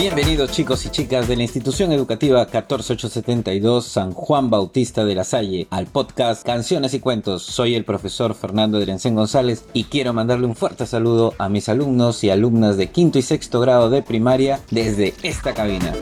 Bienvenidos 0.00 0.52
chicos 0.52 0.86
y 0.86 0.88
chicas 0.88 1.28
de 1.28 1.36
la 1.36 1.42
institución 1.42 1.92
educativa 1.92 2.46
14872 2.46 3.84
San 3.84 4.12
Juan 4.12 4.48
Bautista 4.48 5.04
de 5.04 5.14
la 5.14 5.24
Salle 5.24 5.66
al 5.68 5.88
podcast 5.88 6.42
Canciones 6.42 6.94
y 6.94 7.00
Cuentos. 7.00 7.42
Soy 7.42 7.74
el 7.74 7.84
profesor 7.84 8.34
Fernando 8.34 8.78
Adriancén 8.78 9.14
González 9.14 9.66
y 9.74 9.84
quiero 9.84 10.14
mandarle 10.14 10.46
un 10.46 10.56
fuerte 10.56 10.86
saludo 10.86 11.34
a 11.36 11.50
mis 11.50 11.68
alumnos 11.68 12.24
y 12.24 12.30
alumnas 12.30 12.78
de 12.78 12.86
quinto 12.86 13.18
y 13.18 13.22
sexto 13.22 13.60
grado 13.60 13.90
de 13.90 14.00
primaria 14.00 14.60
desde 14.70 15.12
esta 15.22 15.52
cabina. 15.52 15.92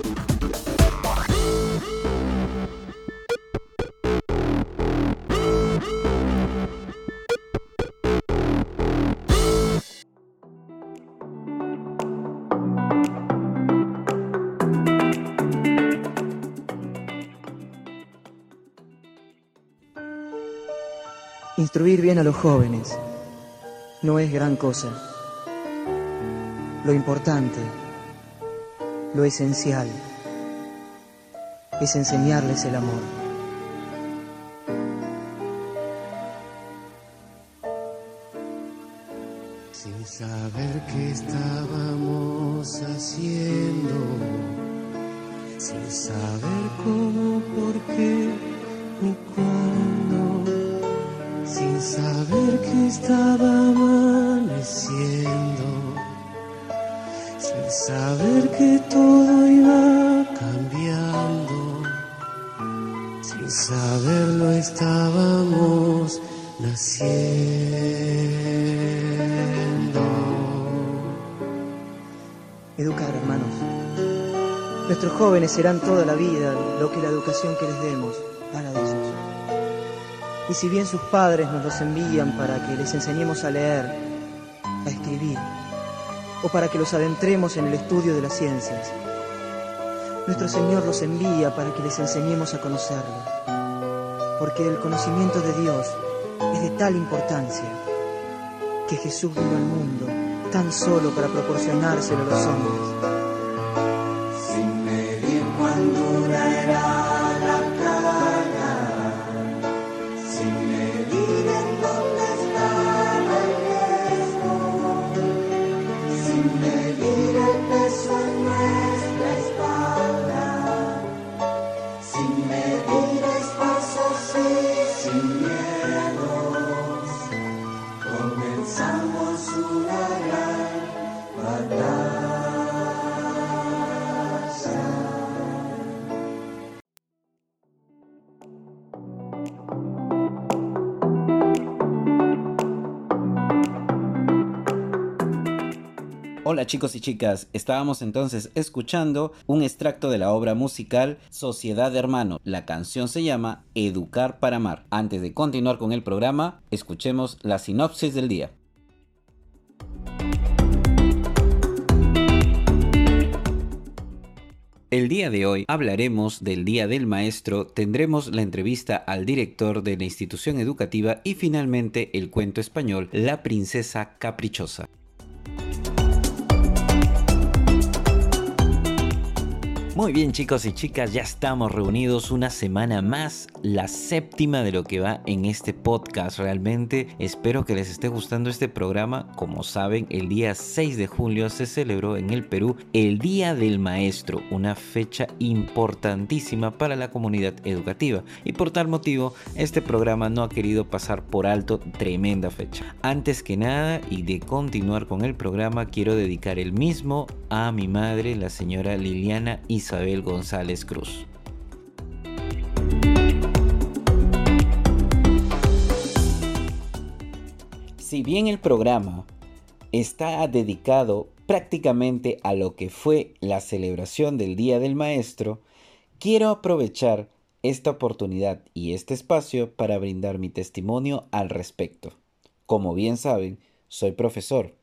Instruir 21.58 22.00
bien 22.00 22.21
a 22.21 22.22
los 22.22 22.36
jóvenes 22.36 22.96
no 24.03 24.21
es 24.21 24.32
gran 24.32 24.54
cosa. 24.54 24.93
Lo 26.85 26.93
importante, 26.93 27.58
lo 29.12 29.25
esencial, 29.25 29.89
es 31.80 31.96
enseñarles 31.96 32.64
el 32.64 32.77
amor. 32.77 33.17
Educar, 72.77 73.08
hermanos. 73.14 73.48
Nuestros 74.86 75.12
jóvenes 75.14 75.50
serán 75.52 75.80
toda 75.80 76.05
la 76.05 76.14
vida 76.14 76.55
lo 76.78 76.92
que 76.92 77.00
la 77.00 77.08
educación 77.08 77.56
que 77.58 77.66
les 77.66 77.83
demos 77.83 78.16
haga 78.55 78.70
de 78.70 78.80
ellos. 78.80 79.14
Y 80.50 80.55
si 80.55 80.69
bien 80.69 80.86
sus 80.86 81.00
padres 81.02 81.48
nos 81.48 81.64
los 81.64 81.80
envían 81.80 82.36
para 82.36 82.66
que 82.66 82.77
les 82.77 82.92
enseñemos 82.92 83.44
a 83.44 83.50
leer, 83.50 83.94
a 84.64 84.89
escribir, 84.89 85.39
o 86.42 86.48
para 86.48 86.69
que 86.69 86.78
los 86.78 86.92
adentremos 86.92 87.56
en 87.56 87.66
el 87.66 87.74
estudio 87.74 88.14
de 88.14 88.22
las 88.22 88.34
ciencias, 88.34 88.92
nuestro 90.27 90.48
Señor 90.48 90.84
los 90.84 91.00
envía 91.02 91.55
para 91.55 91.72
que 91.72 91.83
les 91.83 91.98
enseñemos 91.98 92.52
a 92.55 92.61
conocerlo, 92.61 93.24
porque 94.39 94.66
el 94.66 94.78
conocimiento 94.78 95.41
de 95.41 95.52
Dios 95.62 95.86
es 96.55 96.62
de 96.62 96.70
tal 96.70 96.97
importancia 96.97 97.64
que 98.89 98.97
Jesús 98.97 99.34
vino 99.34 99.50
al 99.50 99.64
mundo 99.64 100.06
tan 100.50 100.72
solo 100.72 101.11
para 101.11 101.28
proporcionárselo 101.28 102.22
a 102.22 102.25
los 102.25 102.47
hombres. 102.47 103.17
Chicos 146.69 146.95
y 146.95 147.01
chicas, 147.01 147.49
estábamos 147.55 148.03
entonces 148.03 148.51
escuchando 148.55 149.33
un 149.47 149.62
extracto 149.62 150.11
de 150.11 150.19
la 150.19 150.33
obra 150.33 150.55
musical 150.55 151.19
Sociedad 151.31 151.91
de 151.91 151.99
Hermano. 151.99 152.41
La 152.45 152.67
canción 152.67 153.09
se 153.09 153.25
llama 153.25 153.65
Educar 153.75 154.39
para 154.39 154.56
Amar. 154.56 154.84
Antes 154.91 155.23
de 155.23 155.33
continuar 155.33 155.79
con 155.79 155.93
el 155.93 156.03
programa, 156.03 156.61
escuchemos 156.71 157.39
la 157.41 157.59
sinopsis 157.59 158.15
del 158.15 158.29
día. 158.29 158.51
El 164.91 165.09
día 165.09 165.31
de 165.31 165.47
hoy 165.47 165.65
hablaremos 165.69 166.45
del 166.45 166.67
Día 166.67 166.87
del 166.87 167.06
Maestro, 167.06 167.67
tendremos 167.67 168.35
la 168.35 168.43
entrevista 168.43 168.97
al 168.97 169.25
director 169.25 169.83
de 169.83 169.97
la 169.97 170.05
institución 170.05 170.59
educativa 170.59 171.21
y 171.25 171.35
finalmente 171.35 172.11
el 172.19 172.31
cuento 172.31 172.61
español 172.61 173.09
La 173.12 173.43
Princesa 173.43 174.17
Caprichosa. 174.19 174.89
Muy 179.99 180.13
bien 180.13 180.31
chicos 180.31 180.65
y 180.65 180.71
chicas, 180.71 181.13
ya 181.13 181.23
estamos 181.23 181.73
reunidos 181.73 182.31
una 182.31 182.51
semana 182.51 183.03
más, 183.03 183.49
la 183.65 183.89
séptima 183.89 184.63
de 184.63 184.71
lo 184.71 184.85
que 184.85 185.01
va 185.01 185.23
en 185.27 185.45
este 185.45 185.75
podcast. 185.75 186.39
Realmente 186.39 187.09
espero 187.19 187.65
que 187.65 187.75
les 187.75 187.91
esté 187.91 188.07
gustando 188.07 188.49
este 188.49 188.69
programa. 188.69 189.33
Como 189.35 189.65
saben, 189.65 190.07
el 190.09 190.29
día 190.29 190.55
6 190.55 190.99
de 190.99 191.09
julio 191.09 191.51
se 191.51 191.67
celebró 191.67 192.17
en 192.17 192.31
el 192.31 192.45
Perú 192.45 192.77
el 192.93 193.19
Día 193.19 193.57
del 193.57 193.81
Maestro, 193.81 194.41
una 194.53 194.77
fecha 194.77 195.27
importantísima 195.41 196.79
para 196.79 196.95
la 196.95 197.11
comunidad 197.11 197.55
educativa. 197.65 198.23
Y 198.45 198.53
por 198.53 198.71
tal 198.71 198.87
motivo, 198.87 199.35
este 199.57 199.83
programa 199.83 200.29
no 200.29 200.45
ha 200.45 200.49
querido 200.49 200.89
pasar 200.89 201.25
por 201.25 201.45
alto 201.45 201.81
tremenda 201.81 202.51
fecha. 202.51 202.95
Antes 203.03 203.43
que 203.43 203.57
nada 203.57 204.01
y 204.09 204.23
de 204.23 204.39
continuar 204.39 205.09
con 205.09 205.25
el 205.25 205.35
programa, 205.35 205.87
quiero 205.87 206.15
dedicar 206.15 206.61
el 206.61 206.73
mismo 206.73 207.27
a 207.51 207.73
mi 207.73 207.89
madre, 207.89 208.37
la 208.37 208.49
señora 208.49 208.97
Liliana 208.97 209.61
Isabel 209.67 209.88
González 210.22 210.84
Cruz. 210.84 211.26
Si 217.97 218.22
bien 218.22 218.49
el 218.49 218.59
programa 218.59 219.26
está 219.93 220.47
dedicado 220.47 221.28
prácticamente 221.47 222.38
a 222.43 222.54
lo 222.54 222.75
que 222.75 222.91
fue 222.91 223.34
la 223.41 223.60
celebración 223.60 224.37
del 224.37 224.56
Día 224.56 224.78
del 224.78 224.94
Maestro, 224.94 225.60
quiero 226.19 226.50
aprovechar 226.50 227.31
esta 227.62 227.91
oportunidad 227.91 228.62
y 228.75 228.93
este 228.93 229.15
espacio 229.15 229.75
para 229.75 229.99
brindar 229.99 230.38
mi 230.38 230.50
testimonio 230.50 231.28
al 231.31 231.49
respecto. 231.49 232.12
Como 232.67 232.94
bien 232.94 233.17
saben, 233.17 233.58
soy 233.88 234.12
profesor 234.12 234.78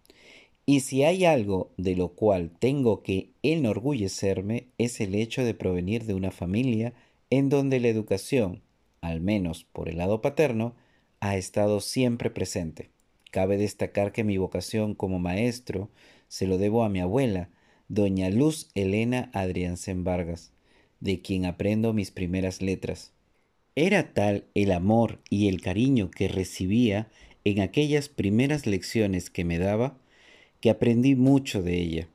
y 0.66 0.80
si 0.80 1.04
hay 1.04 1.26
algo 1.26 1.72
de 1.78 1.96
lo 1.96 2.10
cual 2.10 2.52
tengo 2.60 3.04
que 3.04 3.30
enorgullecerme 3.44 4.68
es 4.78 5.00
el 5.00 5.14
hecho 5.16 5.44
de 5.44 5.54
provenir 5.54 6.06
de 6.06 6.16
una 6.16 6.32
familia 6.32 6.94
en 7.30 7.50
donde 7.50 7.80
la 7.80 7.90
educación, 7.90 8.62
al 9.02 9.22
menos 9.22 9.64
por 9.64 9.90
el 9.90 9.98
lado 9.98 10.22
paterno, 10.22 10.76
ha 11.20 11.38
estado 11.38 11.82
siempre 11.82 12.30
presente. 12.30 12.90
Cabe 13.32 13.58
destacar 13.58 14.12
que 14.12 14.24
mi 14.24 14.38
vocación 14.38 14.96
como 14.96 15.20
maestro 15.20 15.90
se 16.28 16.48
lo 16.48 16.58
debo 16.58 16.84
a 16.84 16.90
mi 16.90 17.00
abuela, 17.00 17.50
doña 17.88 18.30
Luz 18.30 18.70
Elena 18.74 19.30
Adriansen 19.34 20.04
Vargas, 20.04 20.52
de 21.00 21.22
quien 21.22 21.46
aprendo 21.46 21.94
mis 21.94 22.12
primeras 22.12 22.62
letras. 22.62 23.12
Era 23.76 24.14
tal 24.14 24.46
el 24.56 24.72
amor 24.72 25.20
y 25.30 25.48
el 25.50 25.62
cariño 25.62 26.10
que 26.10 26.28
recibía 26.28 27.10
en 27.44 27.60
aquellas 27.60 28.10
primeras 28.10 28.66
lecciones 28.66 29.30
que 29.30 29.44
me 29.44 29.60
daba, 29.60 29.98
que 30.66 30.72
aprendí 30.72 31.14
mucho 31.14 31.62
de 31.62 31.80
ella. 31.80 32.08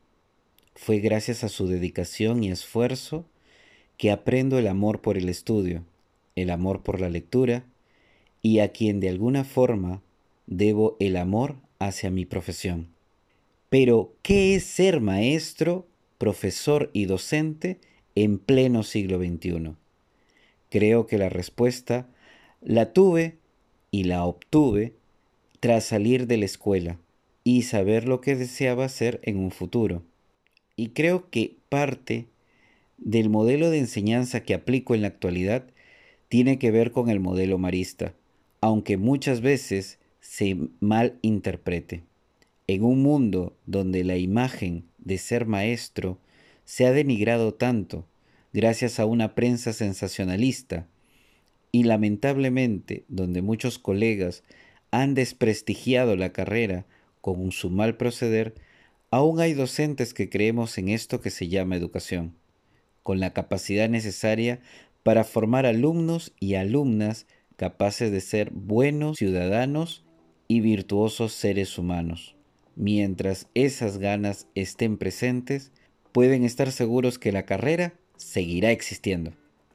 Fue 0.75 0.99
gracias 0.99 1.45
a 1.45 1.49
su 1.49 1.69
dedicación 1.69 2.43
y 2.43 2.51
esfuerzo 2.51 3.25
que 3.97 4.11
aprendo 4.11 4.59
el 4.59 4.67
amor 4.67 5.01
por 5.01 5.17
el 5.17 5.29
estudio, 5.29 5.85
el 6.35 6.51
amor 6.51 6.83
por 6.83 7.01
la 7.01 7.11
lectura 7.11 7.65
y 8.43 8.59
a 8.59 8.73
quien 8.73 8.99
de 8.99 9.09
alguna 9.09 9.45
forma 9.45 10.03
debo 10.49 10.97
el 10.99 11.17
amor 11.17 11.59
hacia 11.79 12.11
mi 12.11 12.25
profesión. 12.27 12.89
Pero, 13.69 14.15
¿qué 14.23 14.57
es 14.57 14.65
ser 14.65 15.01
maestro 15.01 15.87
profesor 16.19 16.91
y 16.93 17.05
docente 17.05 17.79
en 18.17 18.41
pleno 18.41 18.83
siglo 18.83 19.19
XXI? 19.19 19.77
Creo 20.71 21.07
que 21.07 21.19
la 21.19 21.29
respuesta 21.29 22.09
la 22.61 22.93
tuve 22.93 23.37
y 23.93 24.03
la 24.03 24.25
obtuve 24.25 24.95
tras 25.61 25.85
salir 25.85 26.27
de 26.27 26.37
la 26.37 26.47
escuela 26.47 26.99
y 27.53 27.63
saber 27.63 28.07
lo 28.07 28.21
que 28.21 28.37
deseaba 28.37 28.85
hacer 28.85 29.19
en 29.25 29.37
un 29.37 29.51
futuro. 29.51 30.05
Y 30.77 30.91
creo 30.91 31.31
que 31.31 31.57
parte 31.69 32.29
del 32.97 33.29
modelo 33.29 33.71
de 33.71 33.79
enseñanza 33.79 34.45
que 34.45 34.55
aplico 34.55 34.95
en 34.95 35.03
la 35.03 35.09
actualidad 35.09 35.65
tiene 36.29 36.61
que 36.61 36.71
ver 36.71 36.93
con 36.93 37.11
el 37.11 37.19
modelo 37.19 37.59
marista, 37.59 38.15
aunque 38.61 38.97
muchas 38.97 39.41
veces 39.41 39.99
se 40.21 40.57
malinterprete. 40.79 42.05
En 42.69 42.85
un 42.85 43.03
mundo 43.03 43.57
donde 43.67 44.05
la 44.05 44.17
imagen 44.17 44.85
de 44.99 45.19
ser 45.19 45.45
maestro 45.45 46.19
se 46.65 46.87
ha 46.87 46.93
denigrado 46.93 47.53
tanto 47.53 48.07
gracias 48.53 49.01
a 49.01 49.07
una 49.07 49.35
prensa 49.35 49.73
sensacionalista 49.73 50.87
y 51.73 51.83
lamentablemente 51.83 53.03
donde 53.09 53.43
muchos 53.43 53.81
colegas 53.81 54.45
han 54.93 55.15
desprestigiado 55.15 56.15
la 56.15 56.33
carrera 56.33 56.87
con 57.21 57.53
su 57.53 57.71
mal 57.71 57.97
proceder, 57.97 58.55
aún 59.11 59.41
hay 59.41 59.55
docentes 59.55 60.15
que 60.15 60.29
creemos 60.29 60.79
en 60.79 60.89
esto 60.89 61.21
que 61.21 61.31
se 61.31 61.49
llama 61.49 61.77
educación, 61.77 62.35
con 63.03 63.21
la 63.21 63.33
capacidad 63.33 63.89
necesaria 63.89 64.61
para 65.03 65.25
formar 65.25 65.67
alumnos 65.67 66.33
y 66.41 66.55
alumnas 66.55 67.27
capaces 67.57 68.11
de 68.11 68.21
ser 68.21 68.51
buenos 68.53 69.19
ciudadanos 69.19 70.05
y 70.49 70.61
virtuosos 70.61 71.33
seres 71.33 71.79
humanos. 71.79 72.37
Mientras 72.77 73.49
esas 73.55 73.99
ganas 73.99 74.47
estén 74.55 74.97
presentes, 74.97 75.73
pueden 76.13 76.45
estar 76.45 76.73
seguros 76.73 77.19
que 77.19 77.33
la 77.33 77.45
carrera 77.45 77.95
seguirá 78.17 78.71
existiendo 78.71 79.33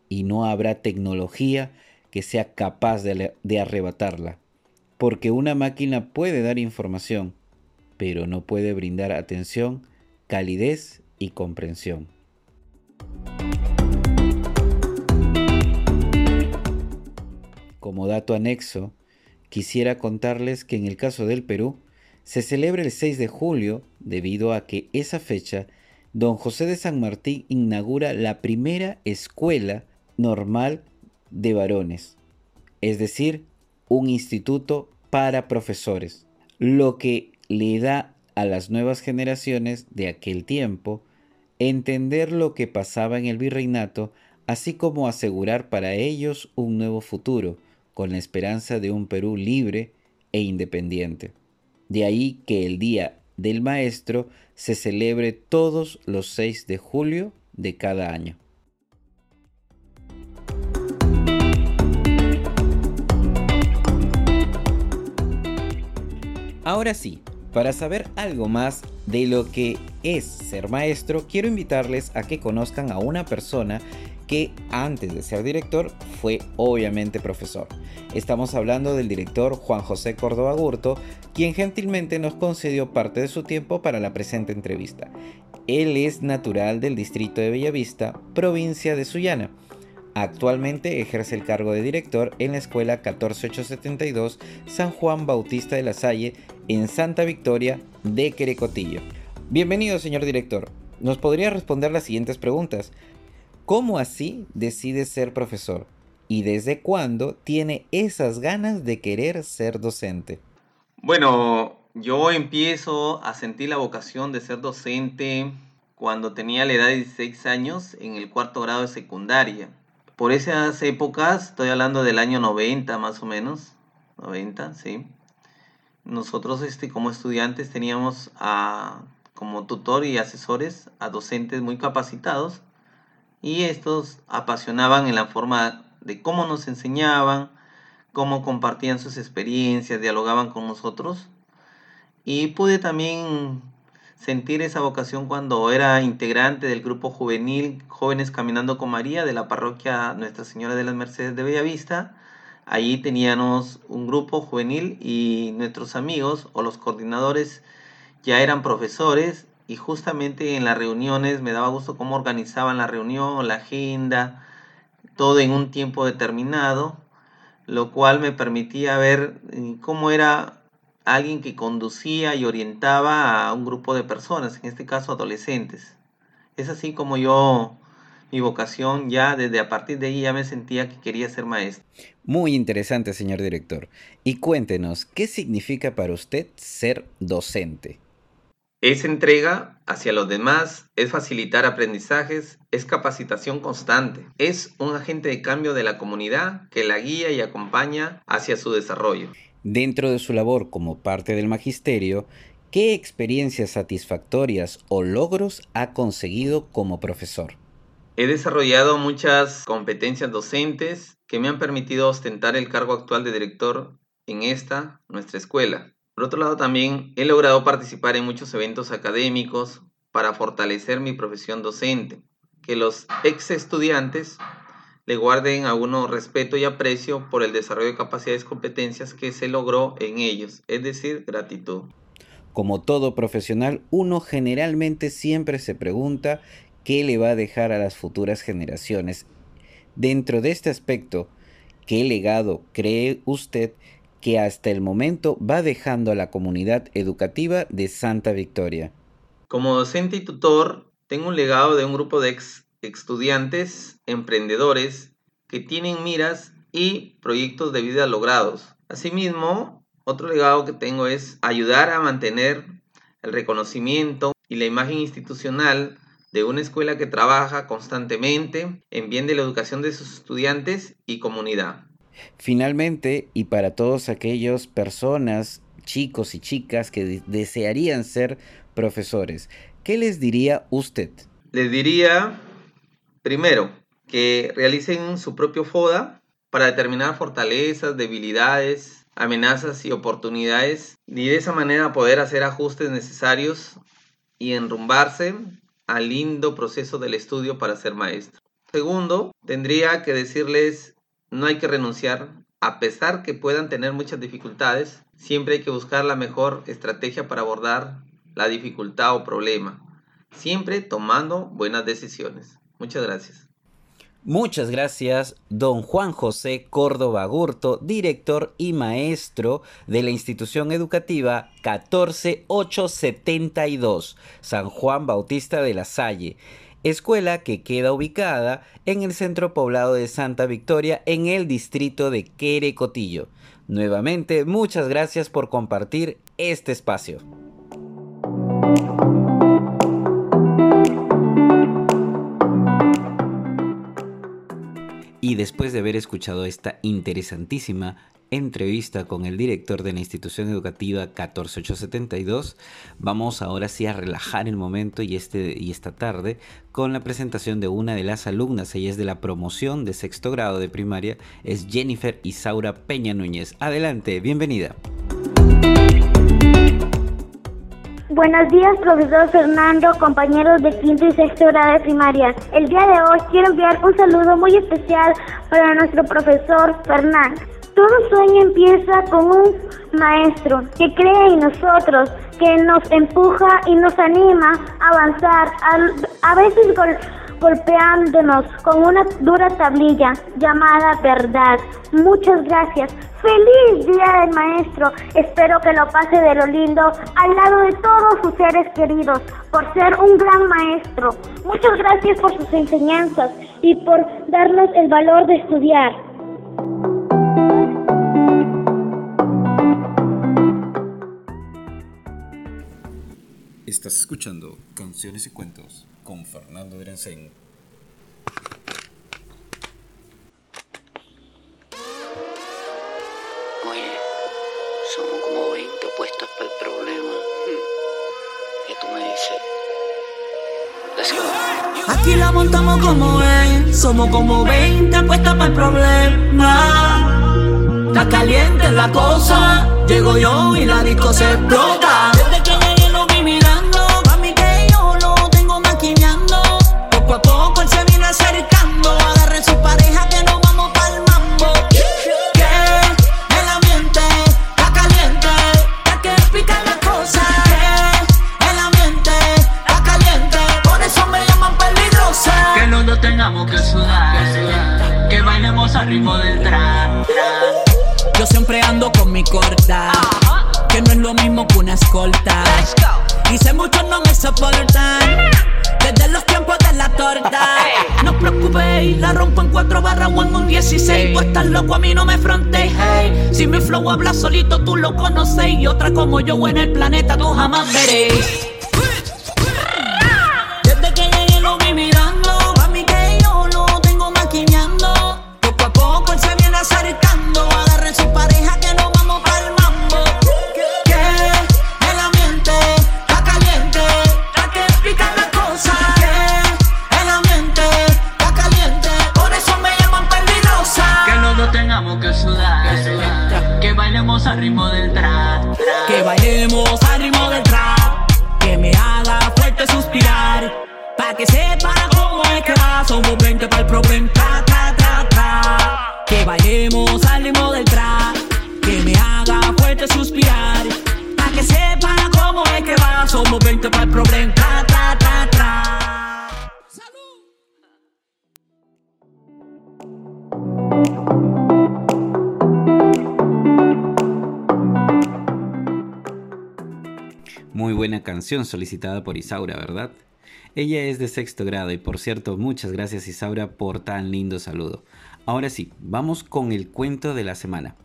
y 0.10 0.24
no 0.24 0.46
habrá 0.46 0.82
tecnología 0.82 1.72
que 2.12 2.22
sea 2.22 2.54
capaz 2.54 3.04
de, 3.04 3.34
de 3.44 3.60
arrebatarla 3.60 4.40
porque 4.98 5.32
una 5.32 5.56
máquina 5.56 6.14
puede 6.14 6.42
dar 6.42 6.60
información, 6.60 7.34
pero 7.98 8.28
no 8.28 8.46
puede 8.46 8.74
brindar 8.74 9.12
atención, 9.12 9.84
calidez 10.28 11.02
y 11.20 11.30
comprensión. 11.32 12.08
Como 17.80 18.08
dato 18.08 18.34
anexo, 18.34 18.94
quisiera 19.50 19.98
contarles 19.98 20.66
que 20.66 20.76
en 20.76 20.86
el 20.86 20.98
caso 20.98 21.28
del 21.28 21.44
Perú, 21.44 21.80
se 22.24 22.42
celebra 22.42 22.82
el 22.82 22.92
6 22.92 23.20
de 23.20 23.28
julio 23.28 23.84
debido 24.00 24.52
a 24.52 24.66
que 24.66 24.90
esa 24.94 25.20
fecha 25.20 25.68
don 26.12 26.38
José 26.38 26.66
de 26.66 26.76
San 26.76 27.00
Martín 27.00 27.46
inaugura 27.50 28.14
la 28.14 28.42
primera 28.42 29.00
escuela 29.06 29.84
normal 30.18 30.84
de 31.30 31.54
varones, 31.54 32.18
es 32.82 32.98
decir, 32.98 33.46
un 33.88 34.10
instituto 34.10 34.90
para 35.10 35.48
profesores, 35.48 36.26
lo 36.58 36.98
que 36.98 37.32
le 37.48 37.80
da 37.80 38.16
a 38.36 38.46
las 38.46 38.70
nuevas 38.70 39.02
generaciones 39.02 39.88
de 39.92 40.08
aquel 40.08 40.46
tiempo 40.46 41.04
entender 41.60 42.32
lo 42.32 42.54
que 42.54 42.68
pasaba 42.68 43.18
en 43.18 43.26
el 43.26 43.38
virreinato, 43.38 44.12
así 44.48 44.74
como 44.74 45.08
asegurar 45.08 45.70
para 45.70 45.94
ellos 45.94 46.52
un 46.56 46.78
nuevo 46.78 47.02
futuro, 47.02 47.58
con 47.94 48.12
la 48.12 48.18
esperanza 48.18 48.80
de 48.80 48.92
un 48.92 49.08
Perú 49.08 49.38
libre 49.38 49.94
e 50.34 50.42
independiente. 50.42 51.32
De 51.88 52.04
ahí 52.04 52.42
que 52.46 52.66
el 52.66 52.78
Día 52.78 53.20
del 53.38 53.62
Maestro 53.62 54.28
se 54.54 54.76
celebre 54.76 55.32
todos 55.32 56.00
los 56.06 56.28
6 56.32 56.68
de 56.68 56.78
julio 56.78 57.32
de 57.54 57.78
cada 57.78 58.12
año. 58.12 58.38
Ahora 66.66 66.96
sí, 66.96 67.22
para 67.54 67.74
saber 67.74 68.08
algo 68.16 68.50
más 68.50 68.82
de 69.06 69.28
lo 69.28 69.52
que 69.52 69.78
es 70.02 70.26
ser 70.26 70.68
maestro, 70.68 71.28
quiero 71.28 71.48
invitarles 71.48 72.12
a 72.16 72.24
que 72.24 72.40
conozcan 72.40 72.92
a 72.92 72.98
una 72.98 73.24
persona 73.24 73.80
que 74.26 74.50
antes 74.72 75.14
de 75.14 75.22
ser 75.22 75.44
director 75.44 75.92
fue 76.20 76.40
obviamente 76.56 77.20
profesor. 77.20 77.68
Estamos 78.16 78.56
hablando 78.56 78.96
del 78.96 79.08
director 79.08 79.56
Juan 79.56 79.82
José 79.82 80.16
Córdoba 80.16 80.54
Gurto, 80.54 80.98
quien 81.36 81.54
gentilmente 81.54 82.18
nos 82.18 82.34
concedió 82.34 82.92
parte 82.94 83.22
de 83.22 83.28
su 83.28 83.44
tiempo 83.44 83.84
para 83.84 84.00
la 84.00 84.16
presente 84.16 84.52
entrevista. 84.52 85.12
Él 85.68 85.96
es 85.98 86.24
natural 86.24 86.80
del 86.80 86.96
distrito 86.96 87.42
de 87.42 87.52
Bellavista, 87.52 88.20
provincia 88.34 88.96
de 88.96 89.06
Sullana 89.06 89.52
Actualmente 90.18 91.02
ejerce 91.02 91.36
el 91.36 91.44
cargo 91.44 91.74
de 91.74 91.82
director 91.82 92.34
en 92.40 92.54
la 92.54 92.58
Escuela 92.58 93.02
14872 93.02 94.40
San 94.66 94.92
Juan 94.92 95.26
Bautista 95.26 95.76
de 95.76 95.84
la 95.84 95.92
Salle 95.92 96.36
en 96.68 96.88
Santa 96.88 97.26
Victoria 97.26 97.80
de 98.04 98.32
Querecotillo. 98.32 99.02
Bienvenido, 99.50 100.00
señor 100.00 100.26
director. 100.26 100.70
¿Nos 101.00 101.18
podría 101.18 101.50
responder 101.50 101.92
las 101.92 102.04
siguientes 102.04 102.38
preguntas? 102.38 102.92
¿Cómo 103.66 104.00
así 104.00 104.48
decide 104.54 105.06
ser 105.06 105.34
profesor? 105.34 105.86
¿Y 106.28 106.44
desde 106.44 106.82
cuándo 106.82 107.36
tiene 107.36 107.86
esas 107.92 108.40
ganas 108.40 108.84
de 108.84 109.00
querer 109.00 109.44
ser 109.44 109.80
docente? 109.80 110.40
Bueno, 111.02 111.78
yo 111.94 112.32
empiezo 112.32 113.24
a 113.24 113.34
sentir 113.34 113.70
la 113.70 113.78
vocación 113.78 114.32
de 114.32 114.42
ser 114.42 114.62
docente 114.62 115.52
cuando 115.96 116.34
tenía 116.34 116.66
la 116.66 116.74
edad 116.74 116.88
de 116.88 116.96
16 116.98 117.46
años 117.46 117.96
en 118.00 118.16
el 118.16 118.30
cuarto 118.30 118.62
grado 118.62 118.82
de 118.82 118.88
secundaria. 118.88 119.70
Por 120.16 120.32
esas 120.32 120.82
épocas, 120.82 121.50
estoy 121.50 121.70
hablando 121.70 122.04
del 122.04 122.20
año 122.20 122.40
90 122.40 122.98
más 122.98 123.22
o 123.22 123.26
menos, 123.26 123.74
90, 124.18 124.74
sí. 124.74 125.06
Nosotros 126.06 126.62
este, 126.62 126.90
como 126.90 127.10
estudiantes 127.10 127.72
teníamos 127.72 128.32
a, 128.36 129.02
como 129.34 129.66
tutor 129.66 130.06
y 130.06 130.18
asesores 130.18 130.90
a 131.00 131.10
docentes 131.10 131.62
muy 131.62 131.78
capacitados 131.78 132.62
y 133.42 133.64
estos 133.64 134.20
apasionaban 134.28 135.08
en 135.08 135.16
la 135.16 135.28
forma 135.28 135.84
de 136.02 136.22
cómo 136.22 136.48
nos 136.48 136.68
enseñaban, 136.68 137.50
cómo 138.14 138.44
compartían 138.44 139.00
sus 139.00 139.18
experiencias, 139.18 140.00
dialogaban 140.00 140.50
con 140.50 140.68
nosotros. 140.68 141.28
Y 142.24 142.48
pude 142.48 142.80
también 142.80 143.62
sentir 144.16 144.62
esa 144.62 144.80
vocación 144.80 145.28
cuando 145.28 145.72
era 145.72 146.02
integrante 146.02 146.68
del 146.68 146.82
grupo 146.82 147.12
juvenil 147.12 147.84
Jóvenes 147.88 148.32
Caminando 148.32 148.78
con 148.78 148.90
María 148.90 149.26
de 149.26 149.34
la 149.34 149.48
parroquia 149.48 150.14
Nuestra 150.14 150.46
Señora 150.46 150.76
de 150.76 150.84
las 150.84 150.96
Mercedes 150.96 151.36
de 151.36 151.44
Bellavista. 151.44 152.16
Allí 152.66 152.98
teníamos 152.98 153.80
un 153.88 154.08
grupo 154.08 154.42
juvenil 154.42 154.98
y 155.00 155.54
nuestros 155.56 155.96
amigos 155.96 156.48
o 156.54 156.64
los 156.64 156.78
coordinadores 156.78 157.62
ya 158.24 158.42
eran 158.42 158.64
profesores 158.64 159.46
y 159.68 159.76
justamente 159.76 160.56
en 160.56 160.66
las 160.66 160.78
reuniones 160.78 161.42
me 161.42 161.52
daba 161.52 161.68
gusto 161.68 161.96
cómo 161.96 162.16
organizaban 162.16 162.78
la 162.78 162.88
reunión, 162.88 163.48
la 163.48 163.56
agenda, 163.56 164.44
todo 165.16 165.40
en 165.40 165.52
un 165.52 165.70
tiempo 165.72 166.06
determinado, 166.06 166.98
lo 167.68 167.92
cual 167.92 168.20
me 168.20 168.32
permitía 168.32 168.98
ver 168.98 169.40
eh, 169.52 169.78
cómo 169.82 170.10
era 170.10 170.62
alguien 171.06 171.42
que 171.42 171.56
conducía 171.56 172.34
y 172.36 172.46
orientaba 172.46 173.48
a 173.48 173.54
un 173.54 173.66
grupo 173.66 173.94
de 173.94 174.04
personas, 174.04 174.60
en 174.64 174.70
este 174.70 174.88
caso 174.88 175.12
adolescentes. 175.12 175.96
Es 176.58 176.70
así 176.70 176.94
como 176.94 177.18
yo, 177.18 177.78
mi 178.32 178.40
vocación 178.40 179.10
ya 179.10 179.36
desde 179.36 179.60
a 179.60 179.70
partir 179.70 180.00
de 180.00 180.08
ahí 180.08 180.22
ya 180.22 180.34
me 180.34 180.44
sentía 180.44 180.90
que 180.90 181.00
quería 181.00 181.30
ser 181.30 181.46
maestro. 181.46 181.86
Muy 182.24 182.56
interesante, 182.56 183.14
señor 183.14 183.42
director. 183.42 183.88
Y 184.24 184.38
cuéntenos, 184.38 185.06
¿qué 185.06 185.28
significa 185.28 185.96
para 185.96 186.14
usted 186.14 186.48
ser 186.56 187.06
docente? 187.20 188.00
Es 188.82 189.06
entrega 189.06 189.82
hacia 189.88 190.14
los 190.14 190.28
demás, 190.28 190.88
es 190.96 191.10
facilitar 191.10 191.66
aprendizajes, 191.66 192.60
es 192.72 192.86
capacitación 192.86 193.60
constante, 193.60 194.26
es 194.38 194.76
un 194.78 194.96
agente 194.96 195.30
de 195.30 195.42
cambio 195.42 195.74
de 195.74 195.84
la 195.84 195.98
comunidad 195.98 196.70
que 196.70 196.84
la 196.84 197.00
guía 197.00 197.32
y 197.32 197.42
acompaña 197.42 198.22
hacia 198.28 198.58
su 198.58 198.72
desarrollo. 198.72 199.32
Dentro 199.64 200.12
de 200.12 200.20
su 200.20 200.34
labor 200.34 200.70
como 200.70 201.00
parte 201.00 201.36
del 201.36 201.48
magisterio, 201.48 202.28
¿qué 202.70 202.94
experiencias 202.94 203.72
satisfactorias 203.72 204.80
o 204.88 205.02
logros 205.02 205.64
ha 205.74 205.94
conseguido 205.94 206.68
como 206.68 207.00
profesor? 207.00 207.56
He 208.18 208.28
desarrollado 208.28 208.98
muchas 208.98 209.66
competencias 209.66 210.32
docentes 210.32 211.18
que 211.28 211.38
me 211.38 211.50
han 211.50 211.60
permitido 211.60 212.08
ostentar 212.08 212.56
el 212.56 212.70
cargo 212.70 212.94
actual 212.94 213.26
de 213.26 213.34
director 213.34 214.00
en 214.26 214.44
esta, 214.44 215.02
nuestra 215.10 215.38
escuela. 215.38 215.94
Por 216.14 216.24
otro 216.24 216.40
lado, 216.40 216.56
también 216.56 217.12
he 217.18 217.26
logrado 217.26 217.66
participar 217.66 218.16
en 218.16 218.24
muchos 218.24 218.54
eventos 218.54 218.92
académicos 218.92 219.82
para 220.14 220.34
fortalecer 220.34 221.02
mi 221.02 221.12
profesión 221.12 221.62
docente, 221.62 222.24
que 222.64 222.78
los 222.78 223.06
ex 223.26 223.52
estudiantes 223.52 224.38
le 225.06 225.18
guarden 225.18 225.66
a 225.66 225.74
uno 225.74 226.08
respeto 226.08 226.56
y 226.56 226.64
aprecio 226.64 227.30
por 227.30 227.44
el 227.44 227.52
desarrollo 227.52 227.90
de 227.90 227.98
capacidades 227.98 228.44
y 228.44 228.48
competencias 228.48 229.14
que 229.14 229.34
se 229.34 229.50
logró 229.50 229.96
en 230.00 230.20
ellos, 230.20 230.64
es 230.68 230.82
decir, 230.84 231.26
gratitud. 231.28 231.84
como 232.54 232.82
todo 232.82 233.14
profesional, 233.14 233.82
uno 233.90 234.22
generalmente 234.22 235.10
siempre 235.10 235.60
se 235.60 235.76
pregunta 235.76 236.40
qué 236.86 237.04
le 237.04 237.18
va 237.18 237.32
a 237.32 237.36
dejar 237.36 237.74
a 237.74 237.80
las 237.80 237.98
futuras 237.98 238.42
generaciones. 238.42 239.26
Dentro 239.98 240.40
de 240.40 240.52
este 240.52 240.70
aspecto, 240.70 241.28
¿qué 241.86 242.06
legado 242.06 242.62
cree 242.72 243.22
usted 243.26 243.74
que 244.22 244.40
hasta 244.40 244.70
el 244.70 244.80
momento 244.80 245.38
va 245.44 245.62
dejando 245.62 246.12
a 246.12 246.16
la 246.16 246.30
comunidad 246.30 246.90
educativa 246.94 247.66
de 247.70 247.90
Santa 247.90 248.32
Victoria? 248.32 248.94
Como 249.50 249.76
docente 249.76 250.16
y 250.16 250.22
tutor, 250.22 250.92
tengo 251.08 251.28
un 251.28 251.36
legado 251.36 251.76
de 251.76 251.86
un 251.86 251.94
grupo 251.94 252.22
de 252.22 252.30
ex 252.30 252.66
estudiantes 252.82 254.00
emprendedores 254.06 255.12
que 255.48 255.60
tienen 255.60 256.04
miras 256.04 256.54
y 256.72 257.18
proyectos 257.22 257.74
de 257.74 257.82
vida 257.82 258.06
logrados. 258.06 258.76
Asimismo, 258.90 259.84
otro 260.04 260.28
legado 260.28 260.66
que 260.66 260.74
tengo 260.74 261.08
es 261.08 261.40
ayudar 261.42 261.90
a 261.90 262.00
mantener 262.00 262.66
el 263.24 263.34
reconocimiento 263.34 264.34
y 264.48 264.58
la 264.58 264.66
imagen 264.66 265.00
institucional 265.00 265.98
de 266.36 266.44
una 266.44 266.60
escuela 266.60 266.98
que 266.98 267.06
trabaja 267.06 267.66
constantemente 267.66 268.82
en 268.92 269.10
bien 269.10 269.26
de 269.26 269.36
la 269.36 269.42
educación 269.42 269.82
de 269.82 269.94
sus 269.94 270.16
estudiantes 270.16 270.98
y 271.06 271.20
comunidad. 271.20 271.86
Finalmente, 272.38 273.30
y 273.34 273.46
para 273.46 273.74
todos 273.74 274.10
aquellos 274.10 274.68
personas, 274.68 275.62
chicos 275.86 276.36
y 276.36 276.42
chicas 276.42 276.92
que 276.92 277.24
desearían 277.26 278.04
ser 278.04 278.38
profesores, 278.74 279.50
¿qué 279.86 279.98
les 279.98 280.20
diría 280.20 280.68
usted? 280.72 281.10
Les 281.54 281.72
diría, 281.72 282.38
primero, 283.22 283.72
que 284.06 284.52
realicen 284.58 285.18
su 285.18 285.36
propio 285.36 285.64
FODA 285.64 286.22
para 286.50 286.66
determinar 286.66 287.18
fortalezas, 287.18 287.96
debilidades, 287.96 289.06
amenazas 289.16 289.86
y 289.86 289.94
oportunidades 289.94 290.98
y 291.08 291.30
de 291.30 291.38
esa 291.38 291.54
manera 291.54 291.94
poder 291.94 292.20
hacer 292.20 292.44
ajustes 292.44 292.90
necesarios 292.90 293.78
y 294.38 294.52
enrumbarse 294.52 295.34
al 295.88 296.10
lindo 296.10 296.56
proceso 296.56 296.98
del 296.98 297.14
estudio 297.14 297.58
para 297.58 297.76
ser 297.76 297.94
maestro. 297.94 298.42
Segundo, 298.72 299.32
tendría 299.46 300.04
que 300.04 300.14
decirles 300.14 300.96
no 301.32 301.46
hay 301.46 301.58
que 301.58 301.68
renunciar, 301.68 302.46
a 302.62 302.80
pesar 302.80 303.24
que 303.24 303.34
puedan 303.34 303.70
tener 303.70 303.94
muchas 303.94 304.20
dificultades, 304.20 305.04
siempre 305.16 305.56
hay 305.56 305.62
que 305.64 305.72
buscar 305.72 306.06
la 306.06 306.16
mejor 306.16 306.64
estrategia 306.68 307.28
para 307.28 307.42
abordar 307.42 308.04
la 308.36 308.48
dificultad 308.48 309.16
o 309.16 309.24
problema, 309.24 309.82
siempre 310.32 310.82
tomando 310.82 311.46
buenas 311.46 311.86
decisiones. 311.86 312.60
Muchas 312.80 313.04
gracias. 313.04 313.48
Muchas 314.28 314.72
gracias, 314.72 315.36
don 315.50 315.84
Juan 315.84 316.12
José 316.12 316.66
Córdoba 316.72 317.26
Gurto, 317.26 317.78
director 317.78 318.56
y 318.58 318.74
maestro 318.74 319.62
de 319.86 320.02
la 320.02 320.10
institución 320.10 320.72
educativa 320.72 321.52
14872, 321.62 324.18
San 324.42 324.72
Juan 324.72 325.06
Bautista 325.06 325.62
de 325.62 325.76
la 325.76 325.86
Salle, 325.86 326.38
escuela 326.82 327.44
que 327.44 327.62
queda 327.62 327.94
ubicada 327.94 328.64
en 328.88 329.04
el 329.04 329.14
centro 329.14 329.54
poblado 329.54 329.94
de 329.94 330.08
Santa 330.08 330.48
Victoria, 330.48 331.04
en 331.06 331.28
el 331.28 331.48
distrito 331.48 332.10
de 332.10 332.24
Querecotillo. 332.24 333.28
Nuevamente, 333.68 334.44
muchas 334.44 334.88
gracias 334.88 335.30
por 335.30 335.50
compartir 335.50 336.18
este 336.40 336.72
espacio. 336.72 337.20
Y 345.26 345.34
después 345.34 345.74
de 345.74 345.80
haber 345.80 345.96
escuchado 345.96 346.46
esta 346.46 346.78
interesantísima 346.84 347.98
entrevista 348.30 349.06
con 349.06 349.26
el 349.26 349.38
director 349.38 349.82
de 349.82 349.92
la 349.92 349.98
institución 349.98 350.50
educativa 350.50 351.08
14872, 351.16 352.58
vamos 353.00 353.42
ahora 353.42 353.68
sí 353.68 353.88
a 353.88 353.94
relajar 353.94 354.48
el 354.48 354.56
momento 354.56 355.02
y, 355.02 355.16
este, 355.16 355.56
y 355.60 355.72
esta 355.72 355.96
tarde 355.96 356.38
con 356.72 356.94
la 356.94 357.00
presentación 357.00 357.60
de 357.60 357.68
una 357.68 357.96
de 357.96 358.04
las 358.04 358.28
alumnas, 358.28 358.76
ella 358.76 358.92
es 358.92 358.98
de 358.98 359.06
la 359.06 359.20
promoción 359.20 359.84
de 359.84 359.94
sexto 359.94 360.30
grado 360.30 360.60
de 360.60 360.70
primaria, 360.70 361.18
es 361.44 361.66
Jennifer 361.68 362.20
Isaura 362.22 362.76
Peña 362.86 363.16
Núñez. 363.16 363.56
Adelante, 363.60 364.20
bienvenida. 364.20 364.76
Buenos 368.16 368.48
días, 368.48 368.78
profesor 368.80 369.28
Fernando, 369.28 369.92
compañeros 370.00 370.62
de 370.62 370.70
quinto 370.80 371.06
y 371.06 371.12
sexto 371.12 371.48
grado 371.48 371.74
de 371.74 371.80
primaria. 371.82 372.34
El 372.54 372.70
día 372.70 372.88
de 372.88 373.02
hoy 373.02 373.20
quiero 373.30 373.50
enviar 373.50 373.78
un 373.84 373.94
saludo 373.98 374.38
muy 374.38 374.56
especial 374.56 375.12
para 375.50 375.74
nuestro 375.74 376.02
profesor 376.06 376.78
Fernando. 376.86 377.42
Todo 377.76 378.10
sueño 378.10 378.44
empieza 378.44 379.02
con 379.12 379.26
un 379.26 379.56
maestro 380.00 380.64
que 380.78 380.94
cree 380.96 381.28
en 381.28 381.40
nosotros, 381.40 382.10
que 382.40 382.56
nos 382.64 382.90
empuja 382.90 383.60
y 383.66 383.76
nos 383.76 384.00
anima 384.00 384.54
a 384.80 384.88
avanzar, 384.92 385.50
a, 385.62 386.32
a 386.32 386.36
veces 386.36 386.74
golpeándonos 387.40 388.46
con 388.64 388.84
una 388.84 389.04
dura 389.20 389.48
tablilla 389.50 390.14
llamada 390.38 391.00
verdad. 391.02 391.58
Muchas 391.92 392.44
gracias. 392.44 392.96
Feliz 393.22 393.88
Día 393.88 394.22
del 394.22 394.36
Maestro. 394.36 394.92
Espero 395.16 395.60
que 395.62 395.74
lo 395.74 395.88
pase 395.90 396.20
de 396.20 396.36
lo 396.36 396.46
lindo 396.48 396.82
al 397.16 397.36
lado 397.36 397.62
de 397.62 397.72
todos 397.74 398.20
sus 398.22 398.36
seres 398.36 398.72
queridos 398.76 399.20
por 399.52 399.74
ser 399.74 400.00
un 400.00 400.18
gran 400.18 400.48
maestro. 400.48 401.10
Muchas 401.44 401.78
gracias 401.78 402.20
por 402.22 402.36
sus 402.38 402.54
enseñanzas 402.54 403.32
y 403.62 403.76
por 403.84 404.06
darnos 404.28 404.70
el 404.76 404.88
valor 404.90 405.26
de 405.26 405.36
estudiar. 405.36 405.92
Estás 413.66 413.98
escuchando 413.98 414.58
Canciones 414.76 415.26
y 415.26 415.32
Cuentos 415.32 415.88
con 416.06 416.24
Fernando 416.24 416.78
Drensen. 416.78 417.32
Oye, 423.68 423.92
somos 424.96 425.20
como 425.28 425.52
20 425.52 425.72
opuestos 425.88 426.30
para 426.38 426.46
el 426.46 426.58
problema. 426.62 427.14
¿Qué 428.68 428.74
tú 428.80 428.88
me 428.94 429.00
dices? 429.00 429.42
Let's 430.96 431.12
go. 431.12 431.92
Aquí 431.92 432.16
la 432.16 432.32
montamos 432.32 432.80
como 432.86 433.22
es, 433.24 433.76
somos 433.76 434.10
como 434.12 434.46
20 434.46 435.04
puestas 435.04 435.34
para 435.34 435.48
el 435.48 435.54
problema. 435.54 436.52
Está 437.88 438.08
caliente 438.08 438.72
la 438.72 438.92
cosa, 438.92 439.68
llego 439.88 440.20
yo 440.20 440.56
y 440.56 440.66
la 440.66 440.84
disco 440.84 441.12
se 441.12 441.32
explota. 441.32 442.12
Él 448.22 448.46
se 448.50 448.55
Y 485.44 485.68
otra 485.68 485.92
como 485.92 486.22
yo 486.22 486.48
en 486.48 486.58
el 486.58 486.72
planeta, 486.72 487.18
tú 487.18 487.26
jamás 487.26 487.72
veréis. 487.74 488.45
Buena 547.76 548.02
canción 548.04 548.46
solicitada 548.46 549.04
por 549.04 549.18
Isaura, 549.18 549.56
¿verdad? 549.56 549.92
Ella 550.56 550.84
es 550.86 550.98
de 551.00 551.08
sexto 551.08 551.46
grado 551.46 551.72
y 551.72 551.78
por 551.78 552.00
cierto, 552.00 552.38
muchas 552.38 552.72
gracias 552.72 553.08
Isaura 553.08 553.58
por 553.58 553.82
tan 553.82 554.10
lindo 554.12 554.40
saludo. 554.40 554.84
Ahora 555.26 555.50
sí, 555.50 555.72
vamos 555.80 556.24
con 556.24 556.52
el 556.52 556.70
cuento 556.70 557.14
de 557.14 557.24
la 557.24 557.36
semana. 557.36 557.76